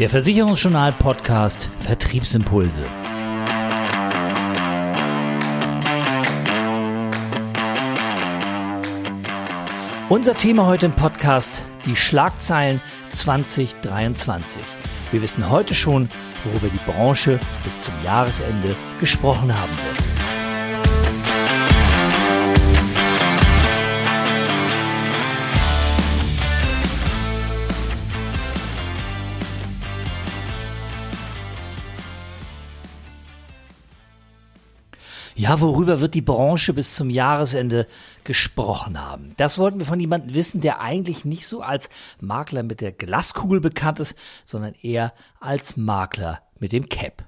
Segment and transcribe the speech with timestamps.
[0.00, 2.82] Der Versicherungsjournal Podcast Vertriebsimpulse.
[10.08, 12.80] Unser Thema heute im Podcast, die Schlagzeilen
[13.10, 14.62] 2023.
[15.10, 16.08] Wir wissen heute schon,
[16.44, 20.09] worüber die Branche bis zum Jahresende gesprochen haben wird.
[35.50, 37.88] Ja, worüber wird die Branche bis zum Jahresende
[38.22, 39.32] gesprochen haben?
[39.36, 41.88] Das wollten wir von jemandem wissen, der eigentlich nicht so als
[42.20, 47.24] Makler mit der Glaskugel bekannt ist, sondern eher als Makler mit dem Cap.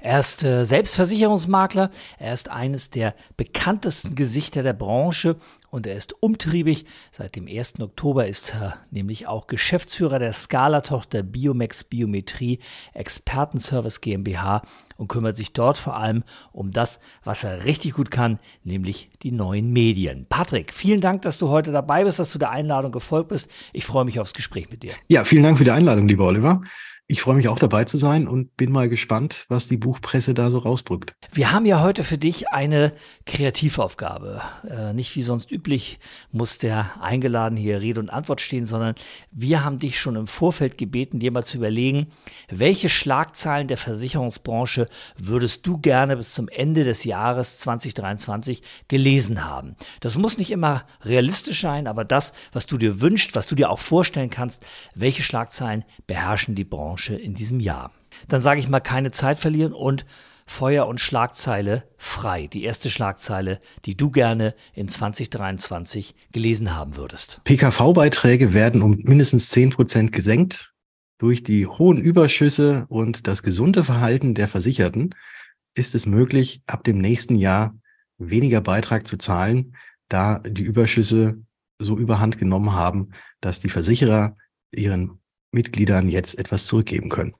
[0.00, 5.36] Er ist äh, Selbstversicherungsmakler, er ist eines der bekanntesten Gesichter der Branche
[5.70, 6.86] und er ist umtriebig.
[7.10, 7.80] Seit dem 1.
[7.80, 12.60] Oktober ist er nämlich auch Geschäftsführer der Scala-Tochter Biomex Biometrie
[12.94, 14.62] Expertenservice GmbH
[14.96, 19.32] und kümmert sich dort vor allem um das, was er richtig gut kann, nämlich die
[19.32, 20.26] neuen Medien.
[20.28, 23.50] Patrick, vielen Dank, dass du heute dabei bist, dass du der Einladung gefolgt bist.
[23.72, 24.92] Ich freue mich aufs Gespräch mit dir.
[25.08, 26.62] Ja, vielen Dank für die Einladung, lieber Oliver.
[27.08, 30.50] Ich freue mich auch dabei zu sein und bin mal gespannt, was die Buchpresse da
[30.50, 31.14] so rausbrückt.
[31.30, 32.92] Wir haben ja heute für dich eine
[33.26, 34.42] Kreativaufgabe.
[34.68, 36.00] Äh, nicht wie sonst üblich
[36.32, 38.96] muss der eingeladen hier Rede und Antwort stehen, sondern
[39.30, 42.08] wir haben dich schon im Vorfeld gebeten, dir mal zu überlegen,
[42.48, 49.76] welche Schlagzeilen der Versicherungsbranche würdest du gerne bis zum Ende des Jahres 2023 gelesen haben.
[50.00, 53.70] Das muss nicht immer realistisch sein, aber das, was du dir wünschst, was du dir
[53.70, 57.92] auch vorstellen kannst, welche Schlagzeilen beherrschen die Branche Branche in diesem Jahr.
[58.28, 60.06] Dann sage ich mal keine Zeit verlieren und
[60.46, 62.46] Feuer und Schlagzeile frei.
[62.46, 67.42] Die erste Schlagzeile, die du gerne in 2023 gelesen haben würdest.
[67.44, 70.72] PKV-Beiträge werden um mindestens 10 Prozent gesenkt.
[71.18, 75.14] Durch die hohen Überschüsse und das gesunde Verhalten der Versicherten
[75.74, 77.74] ist es möglich, ab dem nächsten Jahr
[78.16, 79.76] weniger Beitrag zu zahlen,
[80.08, 81.42] da die Überschüsse
[81.78, 84.36] so überhand genommen haben, dass die Versicherer
[84.70, 85.20] ihren
[85.56, 87.34] Mitgliedern jetzt etwas zurückgeben können.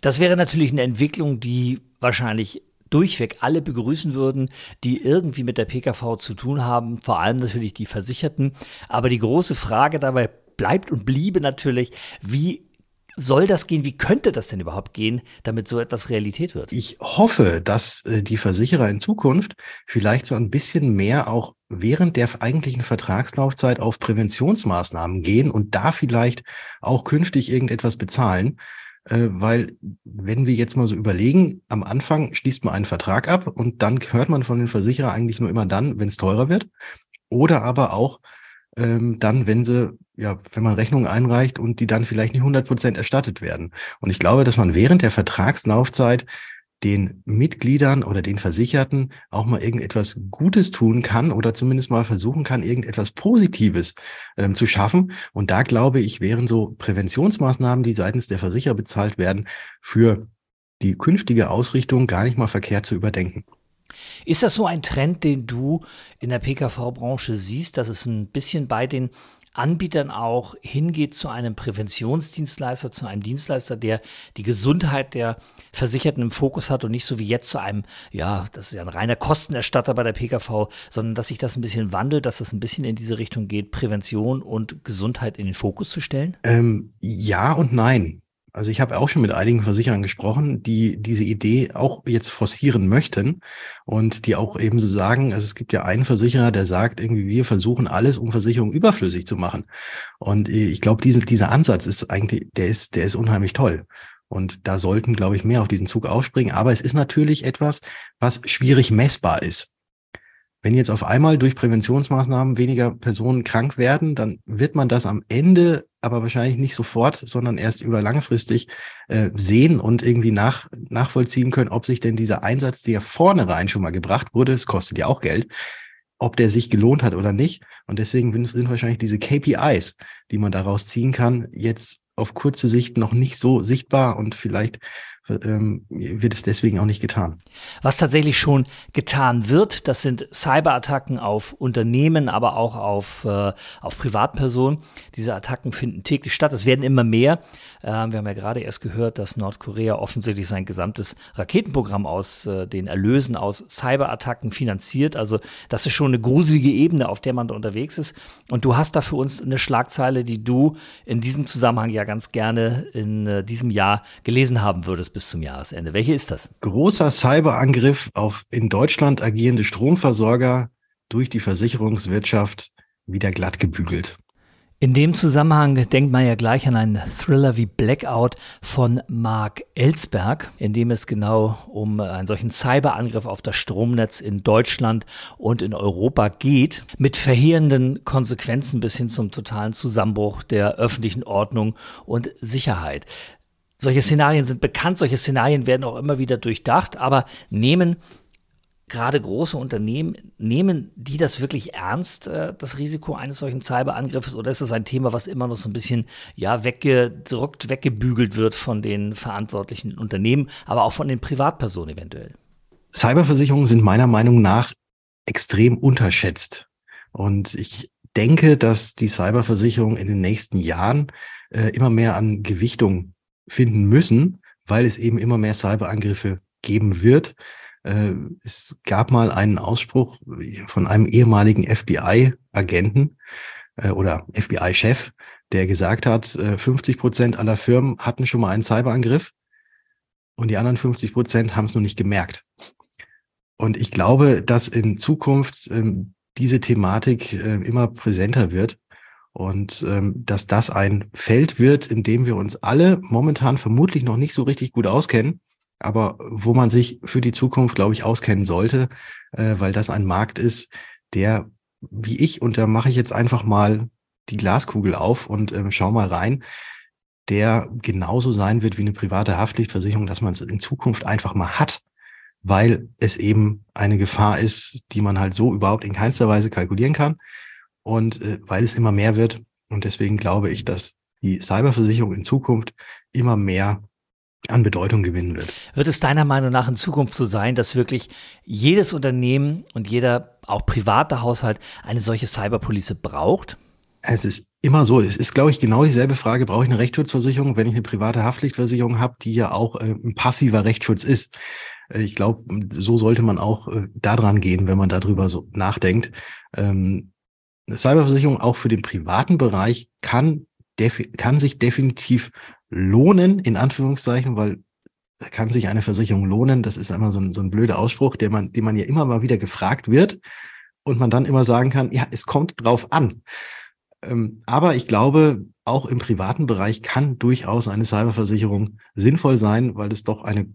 [0.00, 4.48] Das wäre natürlich eine Entwicklung, die wahrscheinlich durchweg alle begrüßen würden,
[4.84, 8.52] die irgendwie mit der PKV zu tun haben, vor allem natürlich die Versicherten.
[8.88, 11.92] Aber die große Frage dabei bleibt und bliebe natürlich,
[12.22, 12.68] wie
[13.16, 13.84] soll das gehen?
[13.84, 16.72] Wie könnte das denn überhaupt gehen, damit so etwas Realität wird?
[16.72, 19.54] Ich hoffe, dass äh, die Versicherer in Zukunft
[19.86, 25.92] vielleicht so ein bisschen mehr auch während der eigentlichen Vertragslaufzeit auf Präventionsmaßnahmen gehen und da
[25.92, 26.42] vielleicht
[26.80, 28.58] auch künftig irgendetwas bezahlen.
[29.04, 29.72] Äh, weil,
[30.04, 33.98] wenn wir jetzt mal so überlegen, am Anfang schließt man einen Vertrag ab und dann
[34.10, 36.68] hört man von den Versicherer eigentlich nur immer dann, wenn es teurer wird.
[37.30, 38.20] Oder aber auch
[38.76, 42.66] ähm, dann, wenn sie, ja, wenn man Rechnungen einreicht und die dann vielleicht nicht 100
[42.66, 43.72] Prozent erstattet werden.
[44.00, 46.26] Und ich glaube, dass man während der Vertragslaufzeit
[46.84, 52.44] den Mitgliedern oder den Versicherten auch mal irgendetwas Gutes tun kann oder zumindest mal versuchen
[52.44, 53.94] kann, irgendetwas Positives
[54.36, 55.12] ähm, zu schaffen.
[55.32, 59.48] Und da glaube ich, wären so Präventionsmaßnahmen, die seitens der Versicherer bezahlt werden,
[59.80, 60.28] für
[60.80, 63.44] die künftige Ausrichtung gar nicht mal verkehrt zu überdenken.
[64.24, 65.80] Ist das so ein Trend, den du
[66.20, 69.10] in der PKV-Branche siehst, dass es ein bisschen bei den
[69.58, 74.00] Anbietern auch hingeht zu einem Präventionsdienstleister, zu einem Dienstleister, der
[74.36, 75.36] die Gesundheit der
[75.72, 78.82] Versicherten im Fokus hat und nicht so wie jetzt zu einem, ja, das ist ja
[78.82, 82.52] ein reiner Kostenerstatter bei der PKV, sondern dass sich das ein bisschen wandelt, dass das
[82.52, 86.36] ein bisschen in diese Richtung geht, Prävention und Gesundheit in den Fokus zu stellen?
[86.44, 88.22] Ähm, ja und nein.
[88.52, 92.88] Also ich habe auch schon mit einigen Versicherern gesprochen, die diese Idee auch jetzt forcieren
[92.88, 93.40] möchten
[93.84, 97.26] und die auch eben so sagen, also es gibt ja einen Versicherer, der sagt, irgendwie
[97.26, 99.64] wir versuchen alles, um Versicherungen überflüssig zu machen.
[100.18, 103.86] Und ich glaube, diese, dieser Ansatz ist eigentlich, der ist, der ist unheimlich toll.
[104.28, 106.52] Und da sollten, glaube ich, mehr auf diesen Zug aufspringen.
[106.52, 107.80] Aber es ist natürlich etwas,
[108.18, 109.72] was schwierig messbar ist.
[110.68, 115.22] Wenn jetzt auf einmal durch Präventionsmaßnahmen weniger Personen krank werden, dann wird man das am
[115.30, 118.68] Ende aber wahrscheinlich nicht sofort, sondern erst über langfristig
[119.08, 123.68] äh, sehen und irgendwie nach, nachvollziehen können, ob sich denn dieser Einsatz, der vorne rein
[123.68, 125.50] schon mal gebracht wurde, es kostet ja auch Geld,
[126.18, 127.62] ob der sich gelohnt hat oder nicht.
[127.86, 129.96] Und deswegen sind wahrscheinlich diese KPIs,
[130.30, 134.80] die man daraus ziehen kann, jetzt auf kurze Sicht noch nicht so sichtbar und vielleicht
[135.28, 137.38] ähm, wird es deswegen auch nicht getan.
[137.82, 143.98] Was tatsächlich schon getan wird, das sind Cyberattacken auf Unternehmen, aber auch auf, äh, auf
[143.98, 144.78] Privatpersonen.
[145.16, 146.52] Diese Attacken finden täglich statt.
[146.52, 147.40] Es werden immer mehr.
[147.82, 152.66] Äh, wir haben ja gerade erst gehört, dass Nordkorea offensichtlich sein gesamtes Raketenprogramm aus äh,
[152.66, 155.16] den Erlösen aus Cyberattacken finanziert.
[155.16, 158.14] Also das ist schon eine gruselige Ebene, auf der man da unterwegs ist.
[158.50, 162.32] Und du hast da für uns eine Schlagzeile, die du in diesem Zusammenhang ja ganz
[162.32, 165.94] gerne in äh, diesem Jahr gelesen haben würdest bis zum Jahresende.
[165.94, 166.48] Welche ist das?
[166.60, 170.70] Großer Cyberangriff auf in Deutschland agierende Stromversorger
[171.08, 172.70] durch die Versicherungswirtschaft
[173.04, 174.16] wieder glatt gebügelt.
[174.80, 180.52] In dem Zusammenhang denkt man ja gleich an einen Thriller wie Blackout von Mark Ellsberg,
[180.58, 185.04] in dem es genau um einen solchen Cyberangriff auf das Stromnetz in Deutschland
[185.36, 191.74] und in Europa geht, mit verheerenden Konsequenzen bis hin zum totalen Zusammenbruch der öffentlichen Ordnung
[192.06, 193.04] und Sicherheit.
[193.80, 197.96] Solche Szenarien sind bekannt, solche Szenarien werden auch immer wieder durchdacht, aber nehmen
[198.88, 204.50] gerade große Unternehmen, nehmen die das wirklich ernst, äh, das Risiko eines solchen Cyberangriffes, oder
[204.50, 208.82] ist das ein Thema, was immer noch so ein bisschen ja weggedrückt, weggebügelt wird von
[208.82, 212.34] den verantwortlichen Unternehmen, aber auch von den Privatpersonen eventuell?
[212.92, 214.72] Cyberversicherungen sind meiner Meinung nach
[215.26, 216.68] extrem unterschätzt.
[217.12, 221.12] Und ich denke, dass die Cyberversicherungen in den nächsten Jahren
[221.50, 223.12] äh, immer mehr an Gewichtung
[223.48, 227.34] finden müssen, weil es eben immer mehr Cyberangriffe geben wird.
[227.82, 228.12] Äh,
[228.44, 230.18] es gab mal einen Ausspruch
[230.66, 233.16] von einem ehemaligen FBI-Agenten
[233.76, 235.12] äh, oder FBI-Chef,
[235.52, 239.32] der gesagt hat, 50 äh, Prozent aller Firmen hatten schon mal einen Cyberangriff
[240.36, 242.44] und die anderen 50 Prozent haben es nur nicht gemerkt.
[243.56, 248.78] Und ich glaube, dass in Zukunft ähm, diese Thematik immer präsenter wird
[249.38, 254.16] und ähm, dass das ein Feld wird, in dem wir uns alle momentan vermutlich noch
[254.16, 255.40] nicht so richtig gut auskennen,
[255.78, 258.88] aber wo man sich für die Zukunft, glaube ich, auskennen sollte,
[259.30, 260.72] äh, weil das ein Markt ist,
[261.14, 261.48] der,
[261.80, 263.88] wie ich, und da mache ich jetzt einfach mal
[264.28, 266.42] die Glaskugel auf und ähm, schau mal rein,
[267.28, 271.60] der genauso sein wird wie eine private Haftpflichtversicherung, dass man es in Zukunft einfach mal
[271.60, 271.82] hat,
[272.42, 276.92] weil es eben eine Gefahr ist, die man halt so überhaupt in keinster Weise kalkulieren
[276.92, 277.18] kann
[277.82, 279.42] und äh, weil es immer mehr wird.
[279.68, 282.74] Und deswegen glaube ich, dass die Cyberversicherung in Zukunft
[283.12, 283.82] immer mehr
[284.48, 285.52] an Bedeutung gewinnen wird.
[285.74, 288.08] Wird es deiner Meinung nach in Zukunft so sein, dass wirklich
[288.44, 293.58] jedes Unternehmen und jeder auch private Haushalt eine solche Cyberpolice braucht?
[294.00, 295.00] Es ist immer so.
[295.00, 296.46] Es ist, glaube ich, genau dieselbe Frage.
[296.46, 300.14] Brauche ich eine Rechtsschutzversicherung, wenn ich eine private Haftpflichtversicherung habe, die ja auch äh, ein
[300.14, 301.36] passiver Rechtsschutz ist?
[301.92, 306.12] Äh, ich glaube, so sollte man auch äh, daran gehen, wenn man darüber so nachdenkt.
[306.56, 307.12] Ähm,
[307.76, 310.46] Cyberversicherung auch für den privaten Bereich kann,
[311.16, 312.30] kann sich definitiv
[312.70, 314.58] lohnen, in Anführungszeichen, weil
[315.30, 316.62] kann sich eine Versicherung lohnen.
[316.62, 319.04] Das ist einmal so ein, so ein blöder Ausspruch, der man, den man ja immer
[319.04, 320.20] mal wieder gefragt wird
[320.84, 323.22] und man dann immer sagen kann, ja, es kommt drauf an.
[324.02, 329.92] Ähm, aber ich glaube, auch im privaten Bereich kann durchaus eine Cyberversicherung sinnvoll sein, weil
[329.92, 330.48] es doch eine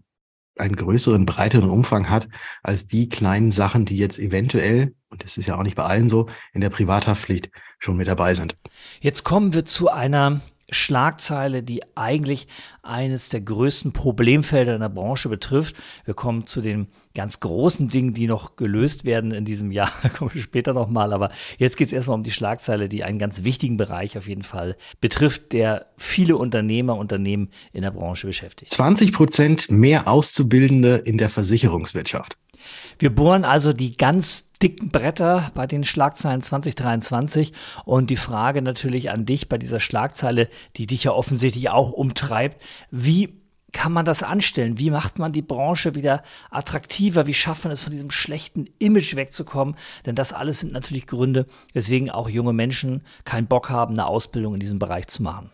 [0.56, 2.28] einen größeren, breiteren Umfang hat
[2.62, 6.08] als die kleinen Sachen, die jetzt eventuell, und das ist ja auch nicht bei allen
[6.08, 8.56] so, in der Privathaftpflicht schon mit dabei sind.
[9.00, 10.40] Jetzt kommen wir zu einer
[10.70, 12.48] Schlagzeile, die eigentlich
[12.82, 15.76] eines der größten Problemfelder in der Branche betrifft.
[16.04, 19.90] Wir kommen zu den ganz großen Dingen, die noch gelöst werden in diesem Jahr.
[20.18, 21.12] Kommen wir später nochmal.
[21.12, 24.42] Aber jetzt geht es erstmal um die Schlagzeile, die einen ganz wichtigen Bereich auf jeden
[24.42, 28.70] Fall betrifft, der viele Unternehmer, Unternehmen in der Branche beschäftigt.
[28.72, 32.36] 20 Prozent mehr Auszubildende in der Versicherungswirtschaft.
[32.98, 37.52] Wir bohren also die ganz dicken Bretter bei den Schlagzeilen 2023
[37.84, 42.62] und die Frage natürlich an dich bei dieser Schlagzeile, die dich ja offensichtlich auch umtreibt.
[42.90, 43.40] Wie
[43.72, 44.78] kann man das anstellen?
[44.78, 47.26] Wie macht man die Branche wieder attraktiver?
[47.26, 49.74] Wie schafft man es, von diesem schlechten Image wegzukommen?
[50.06, 54.54] Denn das alles sind natürlich Gründe, weswegen auch junge Menschen keinen Bock haben, eine Ausbildung
[54.54, 55.50] in diesem Bereich zu machen.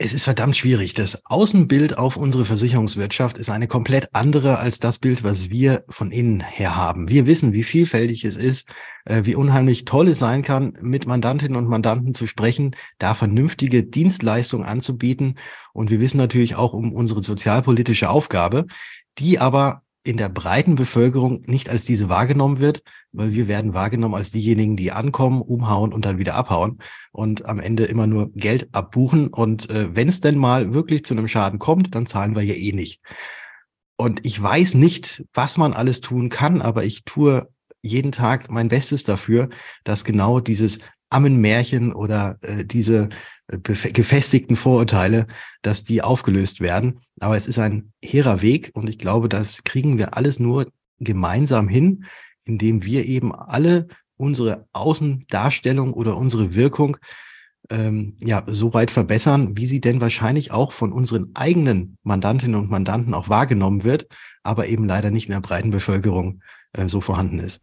[0.00, 0.94] Es ist verdammt schwierig.
[0.94, 6.12] Das Außenbild auf unsere Versicherungswirtschaft ist eine komplett andere als das Bild, was wir von
[6.12, 7.08] innen her haben.
[7.08, 8.72] Wir wissen, wie vielfältig es ist,
[9.06, 13.82] äh, wie unheimlich toll es sein kann, mit Mandantinnen und Mandanten zu sprechen, da vernünftige
[13.82, 15.34] Dienstleistungen anzubieten.
[15.72, 18.66] Und wir wissen natürlich auch um unsere sozialpolitische Aufgabe,
[19.18, 24.14] die aber in der breiten Bevölkerung nicht als diese wahrgenommen wird, weil wir werden wahrgenommen
[24.14, 26.78] als diejenigen, die ankommen, umhauen und dann wieder abhauen
[27.12, 29.28] und am Ende immer nur Geld abbuchen.
[29.28, 32.54] Und äh, wenn es denn mal wirklich zu einem Schaden kommt, dann zahlen wir ja
[32.54, 33.00] eh nicht.
[33.96, 37.48] Und ich weiß nicht, was man alles tun kann, aber ich tue
[37.82, 39.48] jeden Tag mein Bestes dafür,
[39.84, 40.78] dass genau dieses
[41.10, 43.08] Ammenmärchen oder äh, diese
[43.48, 45.26] gefestigten Vorurteile,
[45.62, 47.00] dass die aufgelöst werden.
[47.18, 51.68] Aber es ist ein hehrer Weg und ich glaube, das kriegen wir alles nur gemeinsam
[51.68, 52.04] hin,
[52.44, 56.98] indem wir eben alle unsere Außendarstellung oder unsere Wirkung
[57.70, 62.70] ähm, ja so weit verbessern, wie sie denn wahrscheinlich auch von unseren eigenen Mandantinnen und
[62.70, 64.08] Mandanten auch wahrgenommen wird,
[64.42, 67.60] aber eben leider nicht in der breiten Bevölkerung äh, so vorhanden ist.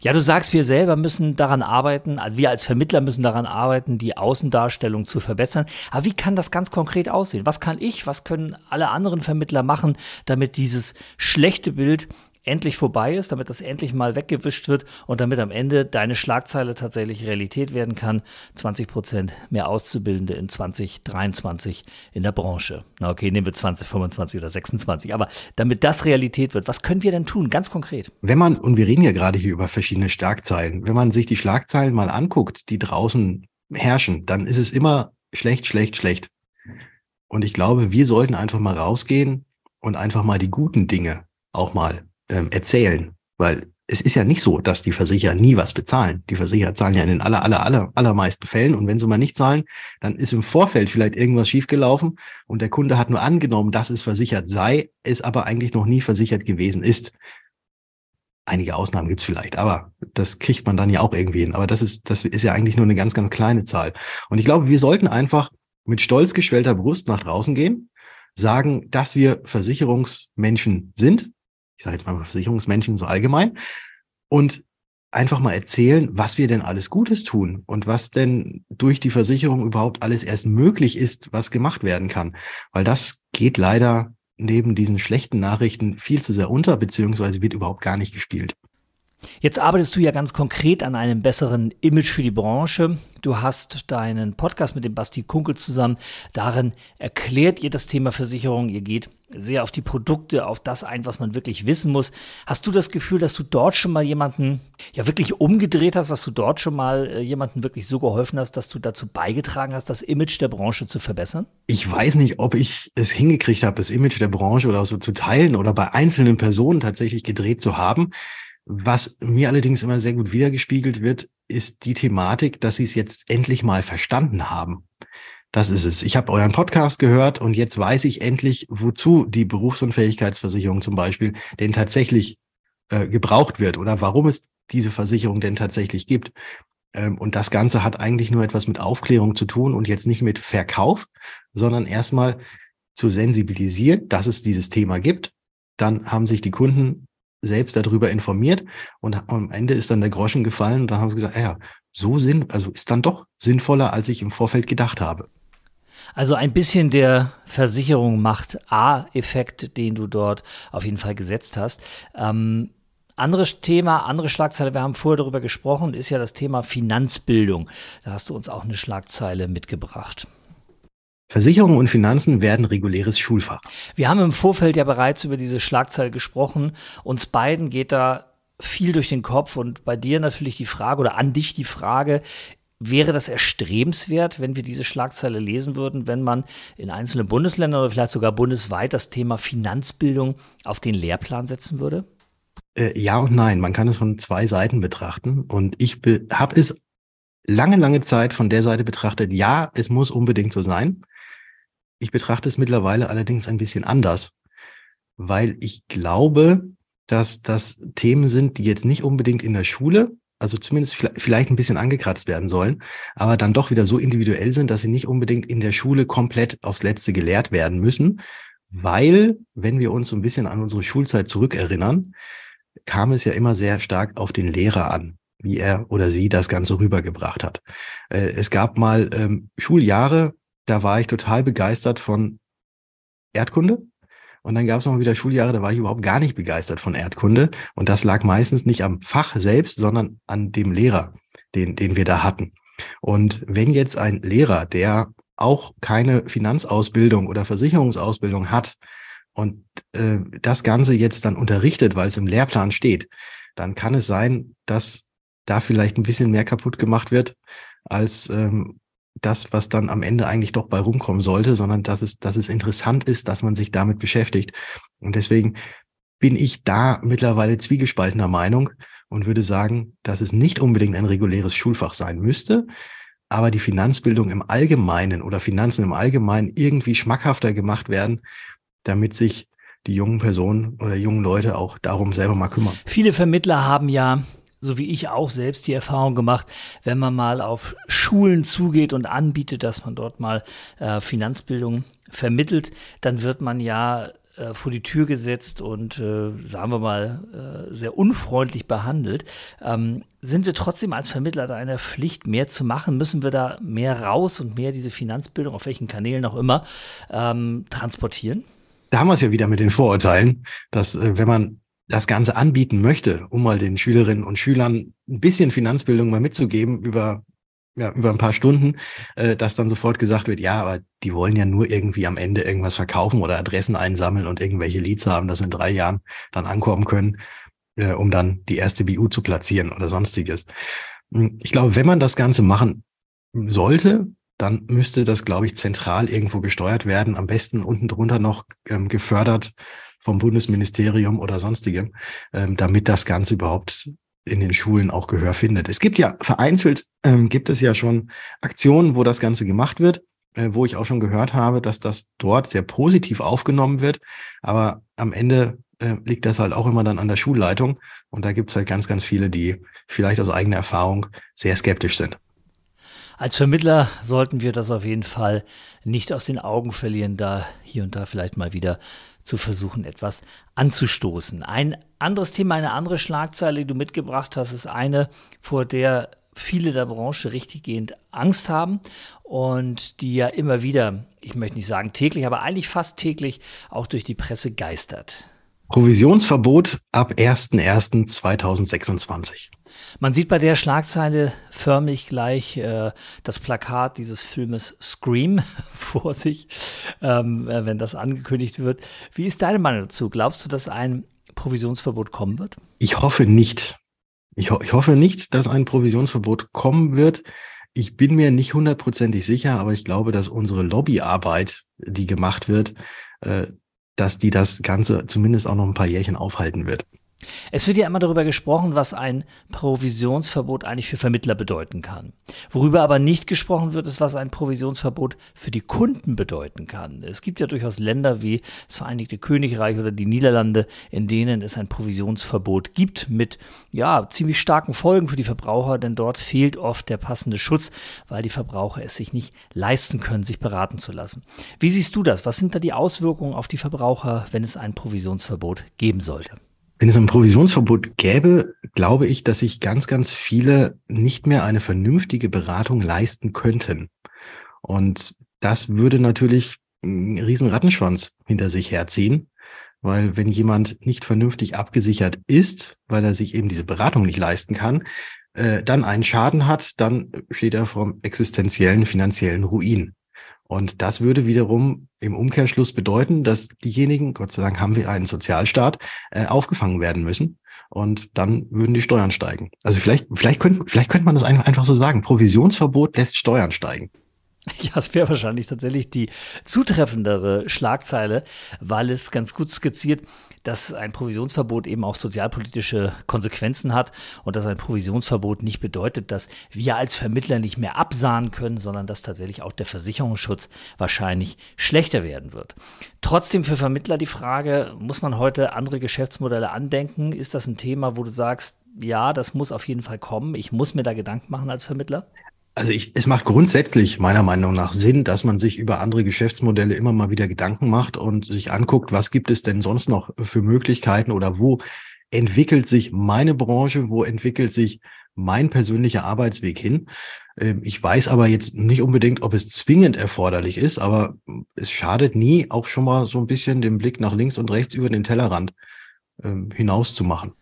[0.00, 3.98] Ja, du sagst, wir selber müssen daran arbeiten, also wir als Vermittler müssen daran arbeiten,
[3.98, 5.66] die Außendarstellung zu verbessern.
[5.90, 7.46] Aber wie kann das ganz konkret aussehen?
[7.46, 12.08] Was kann ich, was können alle anderen Vermittler machen, damit dieses schlechte Bild
[12.46, 16.74] endlich vorbei ist, damit das endlich mal weggewischt wird und damit am Ende deine Schlagzeile
[16.74, 18.22] tatsächlich Realität werden kann.
[18.54, 22.84] 20 Prozent mehr Auszubildende in 2023 in der Branche.
[23.00, 25.12] Na okay, nehmen wir 2025 oder 26.
[25.12, 28.12] Aber damit das Realität wird, was können wir denn tun, ganz konkret?
[28.22, 31.36] Wenn man, und wir reden ja gerade hier über verschiedene Schlagzeilen, wenn man sich die
[31.36, 36.28] Schlagzeilen mal anguckt, die draußen herrschen, dann ist es immer schlecht, schlecht, schlecht.
[37.28, 39.44] Und ich glaube, wir sollten einfach mal rausgehen
[39.80, 44.42] und einfach mal die guten Dinge auch mal ähm, erzählen, weil es ist ja nicht
[44.42, 46.24] so, dass die Versicherer nie was bezahlen.
[46.28, 48.74] Die Versicherer zahlen ja in den aller, aller, aller, allermeisten Fällen.
[48.74, 49.64] Und wenn sie mal nicht zahlen,
[50.00, 52.18] dann ist im Vorfeld vielleicht irgendwas schiefgelaufen
[52.48, 56.00] und der Kunde hat nur angenommen, dass es versichert sei, es aber eigentlich noch nie
[56.00, 57.12] versichert gewesen ist.
[58.44, 61.54] Einige Ausnahmen gibt's vielleicht, aber das kriegt man dann ja auch irgendwie hin.
[61.54, 63.92] Aber das ist, das ist ja eigentlich nur eine ganz, ganz kleine Zahl.
[64.30, 65.50] Und ich glaube, wir sollten einfach
[65.84, 67.90] mit stolz geschwellter Brust nach draußen gehen,
[68.34, 71.30] sagen, dass wir Versicherungsmenschen sind,
[71.76, 73.58] ich sage jetzt mal Versicherungsmenschen so allgemein,
[74.28, 74.64] und
[75.10, 79.64] einfach mal erzählen, was wir denn alles Gutes tun und was denn durch die Versicherung
[79.64, 82.36] überhaupt alles erst möglich ist, was gemacht werden kann.
[82.72, 87.80] Weil das geht leider neben diesen schlechten Nachrichten viel zu sehr unter, beziehungsweise wird überhaupt
[87.80, 88.54] gar nicht gespielt.
[89.40, 92.98] Jetzt arbeitest du ja ganz konkret an einem besseren Image für die Branche.
[93.22, 95.96] Du hast deinen Podcast mit dem Basti Kunkel zusammen.
[96.32, 98.68] Darin erklärt ihr das Thema Versicherung.
[98.68, 102.12] Ihr geht sehr auf die Produkte, auf das ein, was man wirklich wissen muss.
[102.46, 104.60] Hast du das Gefühl, dass du dort schon mal jemanden
[104.92, 108.52] ja wirklich umgedreht hast, dass du dort schon mal äh, jemanden wirklich so geholfen hast,
[108.52, 111.46] dass du dazu beigetragen hast, das Image der Branche zu verbessern?
[111.66, 115.12] Ich weiß nicht, ob ich es hingekriegt habe, das Image der Branche oder so zu
[115.12, 118.12] teilen oder bei einzelnen Personen tatsächlich gedreht zu haben.
[118.66, 123.30] Was mir allerdings immer sehr gut wiedergespiegelt wird, ist die Thematik, dass sie es jetzt
[123.30, 124.88] endlich mal verstanden haben.
[125.52, 126.02] Das ist es.
[126.02, 131.34] Ich habe euren Podcast gehört und jetzt weiß ich endlich, wozu die Berufsunfähigkeitsversicherung zum Beispiel
[131.60, 132.38] denn tatsächlich
[132.90, 136.32] äh, gebraucht wird oder warum es diese Versicherung denn tatsächlich gibt.
[136.92, 140.22] Ähm, und das Ganze hat eigentlich nur etwas mit Aufklärung zu tun und jetzt nicht
[140.22, 141.06] mit Verkauf,
[141.52, 142.38] sondern erstmal
[142.94, 145.32] zu sensibilisieren, dass es dieses Thema gibt.
[145.76, 147.05] Dann haben sich die Kunden
[147.46, 148.64] selbst darüber informiert
[149.00, 151.58] und am Ende ist dann der Groschen gefallen und dann haben sie gesagt, ja,
[151.92, 155.28] so sind, also ist dann doch sinnvoller, als ich im Vorfeld gedacht habe.
[156.14, 161.80] Also ein bisschen der Versicherung macht A-Effekt, den du dort auf jeden Fall gesetzt hast.
[162.14, 162.70] Ähm,
[163.16, 167.70] anderes Thema, andere Schlagzeile, wir haben vorher darüber gesprochen, ist ja das Thema Finanzbildung.
[168.04, 170.28] Da hast du uns auch eine Schlagzeile mitgebracht.
[171.28, 173.60] Versicherungen und Finanzen werden reguläres Schulfach.
[173.94, 176.72] Wir haben im Vorfeld ja bereits über diese Schlagzeile gesprochen.
[177.02, 181.16] Uns beiden geht da viel durch den Kopf und bei dir natürlich die Frage oder
[181.16, 182.22] an dich die Frage,
[182.78, 186.44] Wäre das erstrebenswert, wenn wir diese Schlagzeile lesen würden, wenn man
[186.76, 192.04] in einzelnen Bundesländern oder vielleicht sogar bundesweit das Thema Finanzbildung auf den Lehrplan setzen würde?
[192.74, 193.60] Äh, ja und nein.
[193.60, 195.40] Man kann es von zwei Seiten betrachten.
[195.48, 196.78] Und ich habe es
[197.46, 199.32] lange, lange Zeit von der Seite betrachtet.
[199.32, 201.00] Ja, es muss unbedingt so sein.
[201.98, 204.32] Ich betrachte es mittlerweile allerdings ein bisschen anders,
[205.16, 206.68] weil ich glaube,
[207.06, 211.56] dass das Themen sind, die jetzt nicht unbedingt in der Schule, also zumindest vielleicht ein
[211.56, 212.82] bisschen angekratzt werden sollen,
[213.14, 216.62] aber dann doch wieder so individuell sind, dass sie nicht unbedingt in der Schule komplett
[216.62, 218.20] aufs Letzte gelehrt werden müssen,
[218.68, 222.14] weil, wenn wir uns so ein bisschen an unsere Schulzeit zurückerinnern,
[222.84, 226.48] kam es ja immer sehr stark auf den Lehrer an, wie er oder sie das
[226.48, 227.62] Ganze rübergebracht hat.
[228.10, 230.34] Äh, es gab mal ähm, Schuljahre,
[230.66, 232.38] da war ich total begeistert von
[233.32, 233.82] Erdkunde.
[234.42, 236.94] Und dann gab es noch wieder Schuljahre, da war ich überhaupt gar nicht begeistert von
[236.94, 237.50] Erdkunde.
[237.74, 241.14] Und das lag meistens nicht am Fach selbst, sondern an dem Lehrer,
[241.54, 242.52] den, den wir da hatten.
[243.00, 248.76] Und wenn jetzt ein Lehrer, der auch keine Finanzausbildung oder Versicherungsausbildung hat
[249.32, 253.08] und äh, das Ganze jetzt dann unterrichtet, weil es im Lehrplan steht,
[253.54, 255.08] dann kann es sein, dass
[255.44, 257.34] da vielleicht ein bisschen mehr kaputt gemacht wird,
[257.84, 258.78] als ähm,
[259.22, 262.48] das, was dann am Ende eigentlich doch bei rumkommen sollte, sondern dass es, dass es
[262.48, 264.52] interessant ist, dass man sich damit beschäftigt.
[265.00, 265.54] Und deswegen
[266.18, 268.70] bin ich da mittlerweile zwiegespaltener Meinung
[269.08, 272.66] und würde sagen, dass es nicht unbedingt ein reguläres Schulfach sein müsste,
[273.28, 278.20] aber die Finanzbildung im Allgemeinen oder Finanzen im Allgemeinen irgendwie schmackhafter gemacht werden,
[278.84, 279.48] damit sich
[279.86, 282.74] die jungen Personen oder jungen Leute auch darum selber mal kümmern.
[282.86, 284.22] Viele Vermittler haben ja
[284.66, 286.46] so wie ich auch selbst die Erfahrung gemacht,
[286.82, 290.42] wenn man mal auf Schulen zugeht und anbietet, dass man dort mal
[290.78, 296.72] äh, Finanzbildung vermittelt, dann wird man ja äh, vor die Tür gesetzt und, äh, sagen
[296.72, 299.24] wir mal, äh, sehr unfreundlich behandelt.
[299.62, 302.98] Ähm, sind wir trotzdem als Vermittler da in der Pflicht, mehr zu machen?
[302.98, 306.64] Müssen wir da mehr raus und mehr diese Finanzbildung, auf welchen Kanälen auch immer,
[307.10, 308.44] ähm, transportieren?
[308.90, 312.36] Da haben wir es ja wieder mit den Vorurteilen, dass äh, wenn man das Ganze
[312.36, 317.24] anbieten möchte, um mal den Schülerinnen und Schülern ein bisschen Finanzbildung mal mitzugeben über
[317.78, 318.76] ja, über ein paar Stunden,
[319.16, 322.40] äh, dass dann sofort gesagt wird, ja, aber die wollen ja nur irgendwie am Ende
[322.40, 326.00] irgendwas verkaufen oder Adressen einsammeln und irgendwelche Leads haben, das in drei Jahren
[326.32, 327.18] dann ankommen können,
[327.76, 330.46] äh, um dann die erste BU zu platzieren oder sonstiges.
[331.12, 332.82] Hm, ich glaube, wenn man das Ganze machen
[333.34, 334.06] sollte,
[334.38, 338.88] dann müsste das, glaube ich, zentral irgendwo gesteuert werden, am besten unten drunter noch ähm,
[338.88, 339.52] gefördert
[340.06, 341.92] vom Bundesministerium oder sonstigem,
[342.32, 343.90] ähm, damit das Ganze überhaupt
[344.24, 345.68] in den Schulen auch Gehör findet.
[345.68, 350.02] Es gibt ja vereinzelt, ähm, gibt es ja schon Aktionen, wo das Ganze gemacht wird,
[350.34, 353.98] äh, wo ich auch schon gehört habe, dass das dort sehr positiv aufgenommen wird.
[354.42, 357.80] Aber am Ende äh, liegt das halt auch immer dann an der Schulleitung.
[358.10, 361.96] Und da gibt es halt ganz, ganz viele, die vielleicht aus eigener Erfahrung sehr skeptisch
[361.96, 362.16] sind.
[363.18, 365.44] Als Vermittler sollten wir das auf jeden Fall
[365.82, 368.78] nicht aus den Augen verlieren, da hier und da vielleicht mal wieder
[369.26, 370.22] zu versuchen, etwas
[370.54, 371.42] anzustoßen.
[371.42, 376.72] Ein anderes Thema, eine andere Schlagzeile, die du mitgebracht hast, ist eine, vor der viele
[376.72, 378.80] der Branche richtiggehend Angst haben
[379.22, 383.40] und die ja immer wieder, ich möchte nicht sagen täglich, aber eigentlich fast täglich
[383.70, 385.28] auch durch die Presse geistert.
[385.68, 389.48] Provisionsverbot ab 01.01.2026.
[390.00, 392.92] Man sieht bei der Schlagzeile förmlich gleich äh,
[393.22, 395.40] das Plakat dieses Filmes Scream
[395.72, 396.48] vor sich,
[397.02, 398.80] ähm, äh, wenn das angekündigt wird.
[399.12, 400.10] Wie ist deine Meinung dazu?
[400.10, 401.04] Glaubst du, dass ein
[401.34, 402.56] Provisionsverbot kommen wird?
[402.78, 403.78] Ich hoffe nicht.
[404.34, 407.22] Ich, ho ich hoffe nicht, dass ein Provisionsverbot kommen wird.
[407.72, 412.74] Ich bin mir nicht hundertprozentig sicher, aber ich glaube, dass unsere Lobbyarbeit, die gemacht wird,
[413.20, 413.48] äh,
[413.96, 416.86] dass die das Ganze zumindest auch noch ein paar Jährchen aufhalten wird.
[417.50, 422.12] Es wird ja immer darüber gesprochen, was ein Provisionsverbot eigentlich für Vermittler bedeuten kann.
[422.50, 427.02] Worüber aber nicht gesprochen wird, ist, was ein Provisionsverbot für die Kunden bedeuten kann.
[427.02, 431.56] Es gibt ja durchaus Länder wie das Vereinigte Königreich oder die Niederlande, in denen es
[431.56, 433.38] ein Provisionsverbot gibt mit
[433.72, 437.70] ja, ziemlich starken Folgen für die Verbraucher, denn dort fehlt oft der passende Schutz,
[438.08, 441.22] weil die Verbraucher es sich nicht leisten können, sich beraten zu lassen.
[441.60, 442.26] Wie siehst du das?
[442.26, 446.36] Was sind da die Auswirkungen auf die Verbraucher, wenn es ein Provisionsverbot geben sollte?
[446.78, 451.60] Wenn es ein Provisionsverbot gäbe, glaube ich, dass sich ganz, ganz viele nicht mehr eine
[451.60, 453.88] vernünftige Beratung leisten könnten.
[454.60, 459.30] Und das würde natürlich einen riesen Rattenschwanz hinter sich herziehen,
[459.80, 464.54] weil wenn jemand nicht vernünftig abgesichert ist, weil er sich eben diese Beratung nicht leisten
[464.54, 464.84] kann,
[465.32, 469.94] äh, dann einen Schaden hat, dann steht er vor existenziellen finanziellen Ruin.
[470.48, 475.06] Und das würde wiederum im Umkehrschluss bedeuten, dass diejenigen, Gott sei Dank haben wir einen
[475.06, 475.78] Sozialstaat,
[476.10, 477.38] äh, aufgefangen werden müssen.
[477.68, 479.50] Und dann würden die Steuern steigen.
[479.64, 482.02] Also vielleicht, vielleicht könnte, vielleicht könnte man das einfach so sagen.
[482.02, 483.90] Provisionsverbot lässt Steuern steigen.
[484.60, 486.08] Ja, es wäre wahrscheinlich tatsächlich die
[486.44, 488.22] zutreffendere Schlagzeile,
[488.60, 490.02] weil es ganz gut skizziert,
[490.46, 493.90] dass ein Provisionsverbot eben auch sozialpolitische Konsequenzen hat
[494.22, 498.86] und dass ein Provisionsverbot nicht bedeutet, dass wir als Vermittler nicht mehr absahen können, sondern
[498.86, 502.54] dass tatsächlich auch der Versicherungsschutz wahrscheinlich schlechter werden wird.
[503.00, 507.10] Trotzdem für Vermittler die Frage, muss man heute andere Geschäftsmodelle andenken?
[507.10, 510.36] Ist das ein Thema, wo du sagst, ja, das muss auf jeden Fall kommen.
[510.36, 512.06] Ich muss mir da Gedanken machen als Vermittler?
[512.58, 516.74] Also ich, es macht grundsätzlich meiner Meinung nach Sinn, dass man sich über andere Geschäftsmodelle
[516.74, 520.40] immer mal wieder Gedanken macht und sich anguckt, was gibt es denn sonst noch für
[520.40, 521.58] Möglichkeiten oder wo
[522.10, 524.80] entwickelt sich meine Branche, wo entwickelt sich
[525.14, 526.86] mein persönlicher Arbeitsweg hin.
[527.38, 531.18] Ähm, ich weiß aber jetzt nicht unbedingt, ob es zwingend erforderlich ist, aber
[531.56, 534.74] es schadet nie, auch schon mal so ein bisschen den Blick nach links und rechts
[534.74, 535.52] über den Tellerrand
[536.24, 537.34] ähm, hinaus zu machen.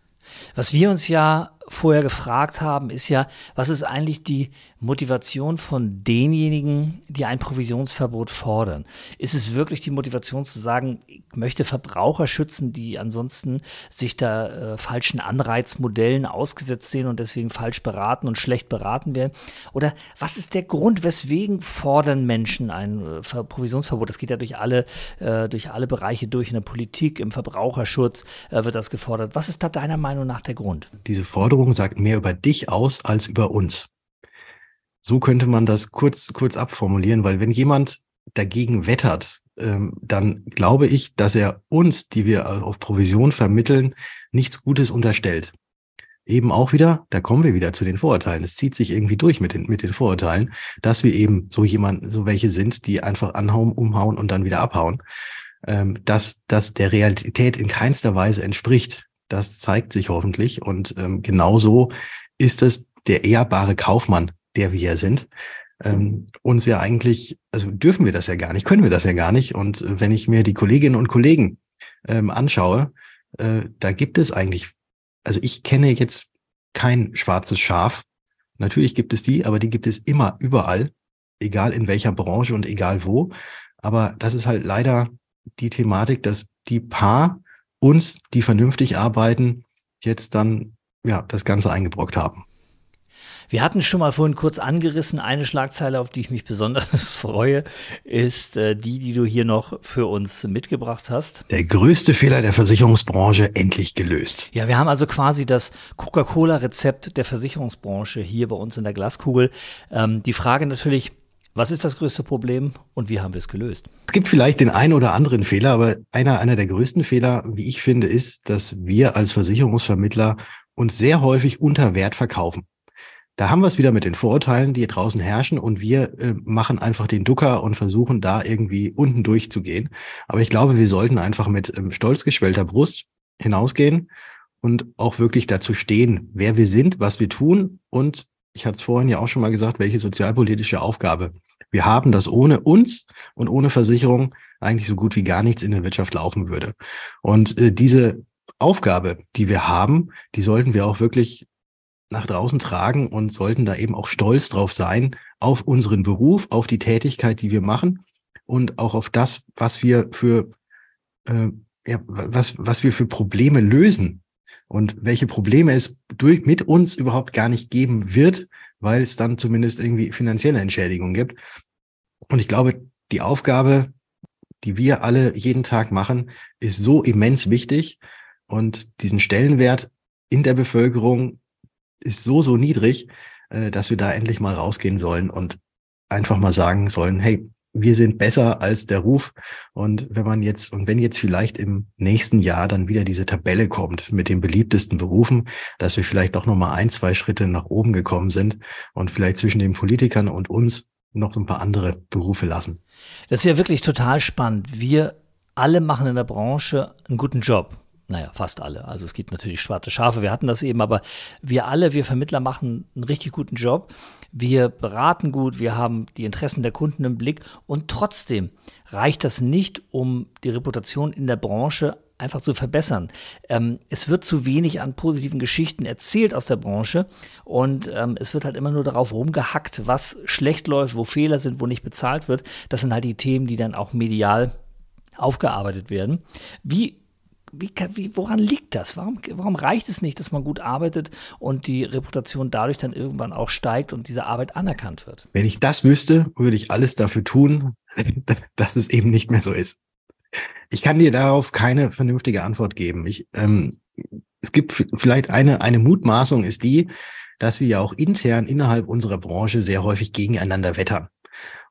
[0.55, 4.51] Was wir uns ja vorher gefragt haben, ist ja, was ist eigentlich die
[4.85, 8.85] Motivation von denjenigen, die ein Provisionsverbot fordern?
[9.17, 14.73] Ist es wirklich die Motivation zu sagen, ich möchte Verbraucher schützen, die ansonsten sich da
[14.73, 19.33] äh, falschen Anreizmodellen ausgesetzt sehen und deswegen falsch beraten und schlecht beraten werden?
[19.73, 24.09] Oder was ist der Grund, weswegen fordern Menschen ein äh, Provisionsverbot?
[24.09, 24.85] Das geht ja durch alle,
[25.19, 29.35] äh, durch alle Bereiche durch, in der Politik, im Verbraucherschutz äh, wird das gefordert.
[29.35, 30.89] Was ist da deiner Meinung nach der Grund?
[31.07, 33.89] Diese Forderung sagt mehr über dich aus als über uns.
[35.07, 37.99] So könnte man das kurz, kurz abformulieren, weil wenn jemand
[38.33, 43.93] dagegen wettert, ähm, dann glaube ich, dass er uns, die wir auf Provision vermitteln,
[44.31, 45.53] nichts Gutes unterstellt.
[46.25, 48.43] Eben auch wieder, da kommen wir wieder zu den Vorurteilen.
[48.43, 52.11] Es zieht sich irgendwie durch mit den, mit den Vorurteilen, dass wir eben so jemand,
[52.11, 55.03] so welche sind, die einfach anhauen, umhauen und dann wieder abhauen.
[55.67, 59.05] Ähm, dass das der Realität in keinster Weise entspricht.
[59.29, 60.63] Das zeigt sich hoffentlich.
[60.63, 61.91] Und ähm, genauso
[62.39, 65.27] ist es der ehrbare Kaufmann, der wir ja sind,
[65.83, 69.13] ähm, uns ja eigentlich, also dürfen wir das ja gar nicht, können wir das ja
[69.13, 69.55] gar nicht.
[69.55, 71.57] Und äh, wenn ich mir die Kolleginnen und Kollegen
[72.07, 72.93] ähm, anschaue,
[73.37, 74.71] äh, da gibt es eigentlich,
[75.23, 76.31] also ich kenne jetzt
[76.73, 78.03] kein schwarzes Schaf.
[78.57, 80.91] Natürlich gibt es die, aber die gibt es immer überall,
[81.39, 83.31] egal in welcher Branche und egal wo.
[83.77, 85.09] Aber das ist halt leider
[85.59, 87.41] die Thematik, dass die Paar
[87.79, 89.65] uns, die vernünftig arbeiten,
[90.01, 92.45] jetzt dann ja das Ganze eingebrockt haben.
[93.49, 97.63] Wir hatten schon mal vorhin kurz angerissen, eine Schlagzeile, auf die ich mich besonders freue,
[98.03, 101.45] ist äh, die, die du hier noch für uns mitgebracht hast.
[101.51, 104.49] Der größte Fehler der Versicherungsbranche endlich gelöst.
[104.51, 109.51] Ja, wir haben also quasi das Coca-Cola-Rezept der Versicherungsbranche hier bei uns in der Glaskugel.
[109.91, 111.11] Ähm, die Frage natürlich,
[111.57, 113.89] was ist das größte Problem und wie haben wir es gelöst?
[114.07, 117.69] Es gibt vielleicht den einen oder anderen Fehler, aber einer, einer der größten Fehler, wie
[117.69, 120.35] ich finde, ist, dass wir als Versicherungsvermittler
[120.75, 122.63] uns sehr häufig unter Wert verkaufen.
[123.35, 126.79] Da haben wir es wieder mit den Vorurteilen, die draußen herrschen und wir äh, machen
[126.79, 129.89] einfach den Ducker und versuchen da irgendwie unten durchzugehen.
[130.27, 133.05] Aber ich glaube, wir sollten einfach mit ähm, stolz geschwellter Brust
[133.41, 134.09] hinausgehen
[134.61, 138.81] und auch wirklich dazu stehen, wer wir sind, was wir tun und ich hatte es
[138.81, 141.33] vorhin ja auch schon mal gesagt, welche sozialpolitische Aufgabe
[141.71, 145.71] wir haben, dass ohne uns und ohne Versicherung eigentlich so gut wie gar nichts in
[145.71, 146.73] der Wirtschaft laufen würde.
[147.21, 148.23] Und äh, diese
[148.57, 151.47] Aufgabe, die wir haben, die sollten wir auch wirklich
[152.09, 156.67] nach draußen tragen und sollten da eben auch stolz drauf sein, auf unseren Beruf, auf
[156.67, 157.99] die Tätigkeit, die wir machen
[158.45, 160.51] und auch auf das, was wir für,
[161.27, 161.49] äh,
[161.87, 164.21] ja, was, was wir für Probleme lösen
[164.67, 168.47] und welche Probleme es durch, mit uns überhaupt gar nicht geben wird,
[168.79, 171.39] weil es dann zumindest irgendwie finanzielle Entschädigungen gibt.
[172.29, 173.93] Und ich glaube, die Aufgabe,
[174.63, 177.99] die wir alle jeden Tag machen, ist so immens wichtig
[178.47, 179.91] und diesen Stellenwert
[180.29, 181.39] in der Bevölkerung
[181.99, 183.07] ist so, so niedrig,
[183.49, 185.57] äh, dass wir da endlich mal rausgehen sollen und
[186.09, 189.33] einfach mal sagen sollen, hey, wir sind besser als der Ruf.
[189.73, 193.67] Und wenn man jetzt, und wenn jetzt vielleicht im nächsten Jahr dann wieder diese Tabelle
[193.67, 197.91] kommt mit den beliebtesten Berufen, dass wir vielleicht doch nochmal ein, zwei Schritte nach oben
[197.91, 198.59] gekommen sind
[198.93, 202.81] und vielleicht zwischen den Politikern und uns noch so ein paar andere Berufe lassen.
[203.29, 204.79] Das ist ja wirklich total spannend.
[204.79, 205.15] Wir
[205.53, 207.77] alle machen in der Branche einen guten Job
[208.07, 208.87] naja, fast alle.
[208.87, 211.01] Also es gibt natürlich schwarze Schafe, wir hatten das eben, aber
[211.41, 213.93] wir alle, wir Vermittler machen einen richtig guten Job.
[214.31, 218.51] Wir beraten gut, wir haben die Interessen der Kunden im Blick und trotzdem
[218.87, 223.09] reicht das nicht, um die Reputation in der Branche einfach zu verbessern.
[223.49, 227.07] Ähm, es wird zu wenig an positiven Geschichten erzählt aus der Branche
[227.43, 231.59] und ähm, es wird halt immer nur darauf rumgehackt, was schlecht läuft, wo Fehler sind,
[231.59, 232.43] wo nicht bezahlt wird.
[232.69, 234.55] Das sind halt die Themen, die dann auch medial
[235.17, 236.23] aufgearbeitet werden.
[236.63, 236.97] Wie
[237.57, 238.97] wie, wie, woran liegt das?
[238.97, 243.33] Warum, warum reicht es nicht, dass man gut arbeitet und die Reputation dadurch dann irgendwann
[243.33, 245.27] auch steigt und diese Arbeit anerkannt wird?
[245.33, 247.73] Wenn ich das wüsste, würde ich alles dafür tun,
[248.55, 249.79] dass es eben nicht mehr so ist.
[250.69, 253.07] Ich kann dir darauf keine vernünftige Antwort geben.
[253.07, 253.79] Ich, ähm,
[254.41, 256.89] es gibt vielleicht eine, eine Mutmaßung ist die,
[257.39, 261.09] dass wir ja auch intern innerhalb unserer Branche sehr häufig gegeneinander wettern.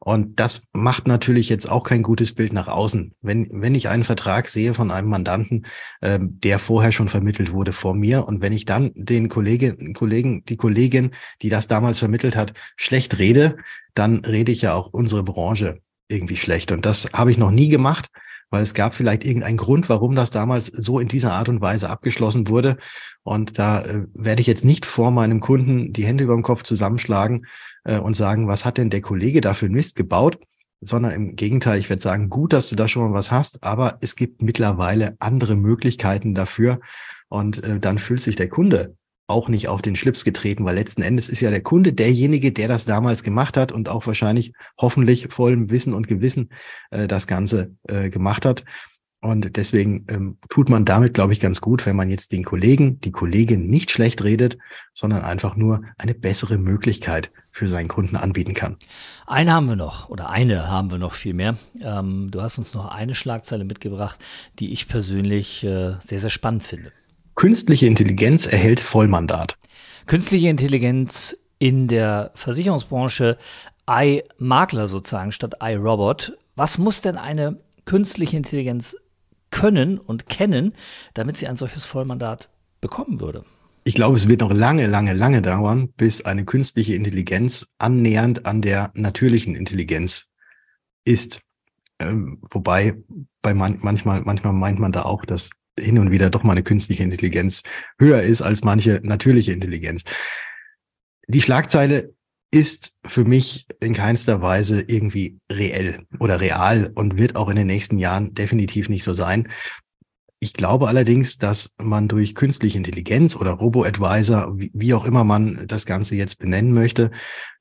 [0.00, 3.14] Und das macht natürlich jetzt auch kein gutes Bild nach außen.
[3.22, 5.64] Wenn, wenn ich einen Vertrag sehe von einem Mandanten,
[6.03, 10.44] äh, der vorher schon vermittelt wurde vor mir, und wenn ich dann den Kollegen, Kollegen,
[10.44, 13.57] die Kollegin, die das damals vermittelt hat, schlecht rede,
[13.94, 16.70] dann rede ich ja auch unsere Branche irgendwie schlecht.
[16.70, 18.11] Und das habe ich noch nie gemacht
[18.50, 21.90] weil es gab vielleicht irgendeinen Grund, warum das damals so in dieser Art und Weise
[21.90, 22.76] abgeschlossen wurde.
[23.22, 26.62] Und da äh, werde ich jetzt nicht vor meinem Kunden die Hände über dem Kopf
[26.62, 27.46] zusammenschlagen
[27.85, 30.38] äh, und sagen, was hat denn der Kollege da für Mist gebaut?
[30.80, 33.98] Sondern im Gegenteil, ich werde sagen, gut, dass du da schon mal was hast, aber
[34.02, 36.80] es gibt mittlerweile andere Möglichkeiten dafür.
[37.28, 41.02] Und äh, dann fühlt sich der Kunde auch nicht auf den Schlips getreten, weil letzten
[41.02, 45.28] Endes ist ja der Kunde derjenige, der das damals gemacht hat und auch wahrscheinlich hoffentlich
[45.30, 46.50] vollem Wissen und Gewissen
[46.90, 48.64] äh, das Ganze äh, gemacht hat.
[49.24, 53.00] Und deswegen ähm, tut man damit, glaube ich, ganz gut, wenn man jetzt den Kollegen,
[53.00, 54.58] die Kollegin nicht schlecht redet,
[54.92, 58.76] sondern einfach nur eine bessere Möglichkeit für seinen Kunden anbieten kann.
[59.26, 61.56] Eine haben wir noch, oder eine haben wir noch viel mehr.
[61.80, 64.20] Ähm, du hast uns noch eine Schlagzeile mitgebracht,
[64.58, 66.92] die ich persönlich äh, sehr, sehr spannend finde.
[67.35, 69.59] Künstliche Intelligenz erhält Vollmandat.
[70.07, 73.38] Künstliche Intelligenz in der Versicherungsbranche,
[73.88, 76.38] iMakler sozusagen statt iRobot.
[76.57, 78.97] Was muss denn eine künstliche Intelligenz
[79.51, 80.75] können und kennen,
[81.14, 83.44] damit sie ein solches Vollmandat bekommen würde?
[83.85, 88.62] Ich glaube, es wird noch lange, lange, lange dauern, bis eine künstliche Intelligenz annähernd an
[88.62, 90.33] der natürlichen Intelligenz
[91.05, 91.40] ist.
[91.99, 93.03] Ähm, wobei
[93.42, 96.62] bei man, manchmal, manchmal meint man da auch, dass hin und wieder doch mal eine
[96.62, 97.62] künstliche Intelligenz
[97.98, 100.04] höher ist als manche natürliche Intelligenz.
[101.26, 102.14] Die Schlagzeile
[102.50, 107.66] ist für mich in keinster Weise irgendwie reell oder real und wird auch in den
[107.66, 109.48] nächsten Jahren definitiv nicht so sein.
[110.38, 115.87] Ich glaube allerdings, dass man durch künstliche Intelligenz oder Robo-Advisor, wie, auch immer man das
[115.87, 117.10] Ganze jetzt benennen möchte,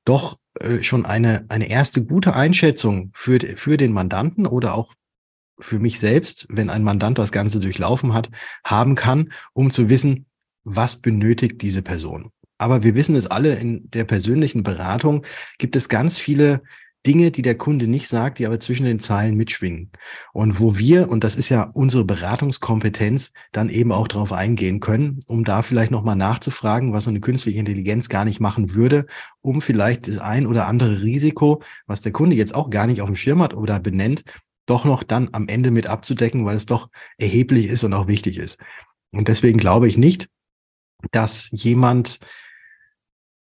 [0.06, 4.94] doch äh, schon eine, eine erste gute Einschätzung für, für den Mandanten oder auch
[5.60, 8.30] für mich selbst, wenn ein Mandant das Ganze durchlaufen hat,
[8.64, 10.26] haben kann, um zu wissen,
[10.64, 12.32] was benötigt diese Person.
[12.58, 15.26] Aber wir wissen es alle, in der persönlichen Beratung
[15.58, 16.62] gibt es ganz viele
[17.06, 19.92] Dinge, die der Kunde nicht sagt, die aber zwischen den Zeilen mitschwingen.
[20.32, 25.20] Und wo wir, und das ist ja unsere Beratungskompetenz, dann eben auch darauf eingehen können,
[25.28, 29.06] um da vielleicht nochmal nachzufragen, was so eine künstliche Intelligenz gar nicht machen würde,
[29.42, 33.10] um vielleicht das ein oder andere Risiko, was der Kunde jetzt auch gar nicht auf
[33.10, 34.24] dem Schirm hat oder benennt,
[34.66, 38.38] doch noch dann am Ende mit abzudecken, weil es doch erheblich ist und auch wichtig
[38.38, 38.60] ist.
[39.12, 40.30] Und deswegen glaube ich nicht,
[41.12, 42.20] dass jemand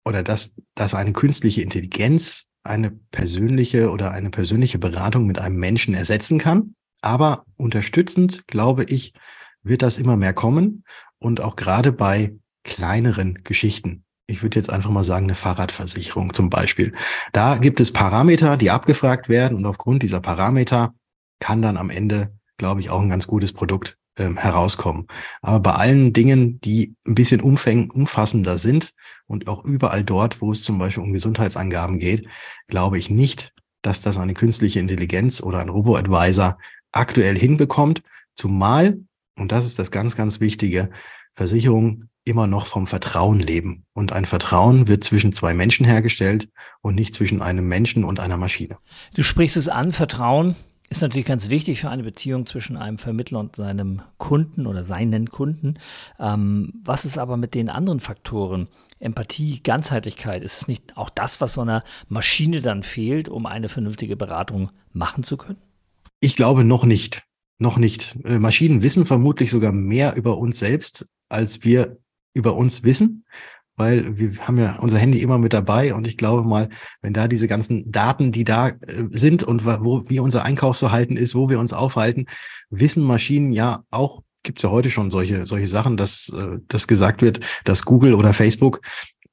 [0.03, 5.93] oder dass, dass eine künstliche Intelligenz eine persönliche oder eine persönliche Beratung mit einem Menschen
[5.93, 6.75] ersetzen kann.
[7.01, 9.13] Aber unterstützend, glaube ich,
[9.61, 10.83] wird das immer mehr kommen
[11.19, 14.04] und auch gerade bei kleineren Geschichten.
[14.27, 16.93] Ich würde jetzt einfach mal sagen, eine Fahrradversicherung zum Beispiel.
[17.31, 20.93] Da gibt es Parameter, die abgefragt werden und aufgrund dieser Parameter
[21.39, 25.07] kann dann am Ende, glaube ich, auch ein ganz gutes Produkt ähm, herauskommen.
[25.41, 28.93] Aber bei allen Dingen, die ein bisschen umfäng, umfassender sind
[29.27, 32.27] und auch überall dort, wo es zum Beispiel um Gesundheitsangaben geht,
[32.67, 36.57] glaube ich nicht, dass das eine künstliche Intelligenz oder ein Robo-Advisor
[36.91, 38.01] aktuell hinbekommt,
[38.35, 38.99] zumal,
[39.37, 40.89] und das ist das ganz, ganz Wichtige,
[41.33, 43.85] Versicherungen immer noch vom Vertrauen leben.
[43.93, 46.49] Und ein Vertrauen wird zwischen zwei Menschen hergestellt
[46.81, 48.77] und nicht zwischen einem Menschen und einer Maschine.
[49.13, 50.55] Du sprichst es an, Vertrauen
[50.89, 55.29] ist natürlich ganz wichtig für eine Beziehung zwischen einem Vermittler und seinem Kunden oder seinen
[55.29, 55.79] Kunden.
[56.19, 58.69] Ähm, was ist aber mit den anderen Faktoren?
[58.99, 63.69] Empathie, Ganzheitlichkeit, ist es nicht auch das, was so einer Maschine dann fehlt, um eine
[63.69, 65.59] vernünftige Beratung machen zu können?
[66.19, 67.23] Ich glaube noch nicht.
[67.57, 68.17] Noch nicht.
[68.23, 71.97] Äh, Maschinen wissen vermutlich sogar mehr über uns selbst, als wir
[72.35, 73.25] über uns wissen
[73.75, 76.69] weil wir haben ja unser Handy immer mit dabei und ich glaube mal,
[77.01, 78.75] wenn da diese ganzen Daten, die da äh,
[79.09, 82.25] sind und wo wie unser Einkaufsverhalten ist, wo wir uns aufhalten,
[82.69, 86.87] wissen Maschinen ja auch, gibt es ja heute schon solche solche Sachen, dass äh, das
[86.87, 88.81] gesagt wird, dass Google oder Facebook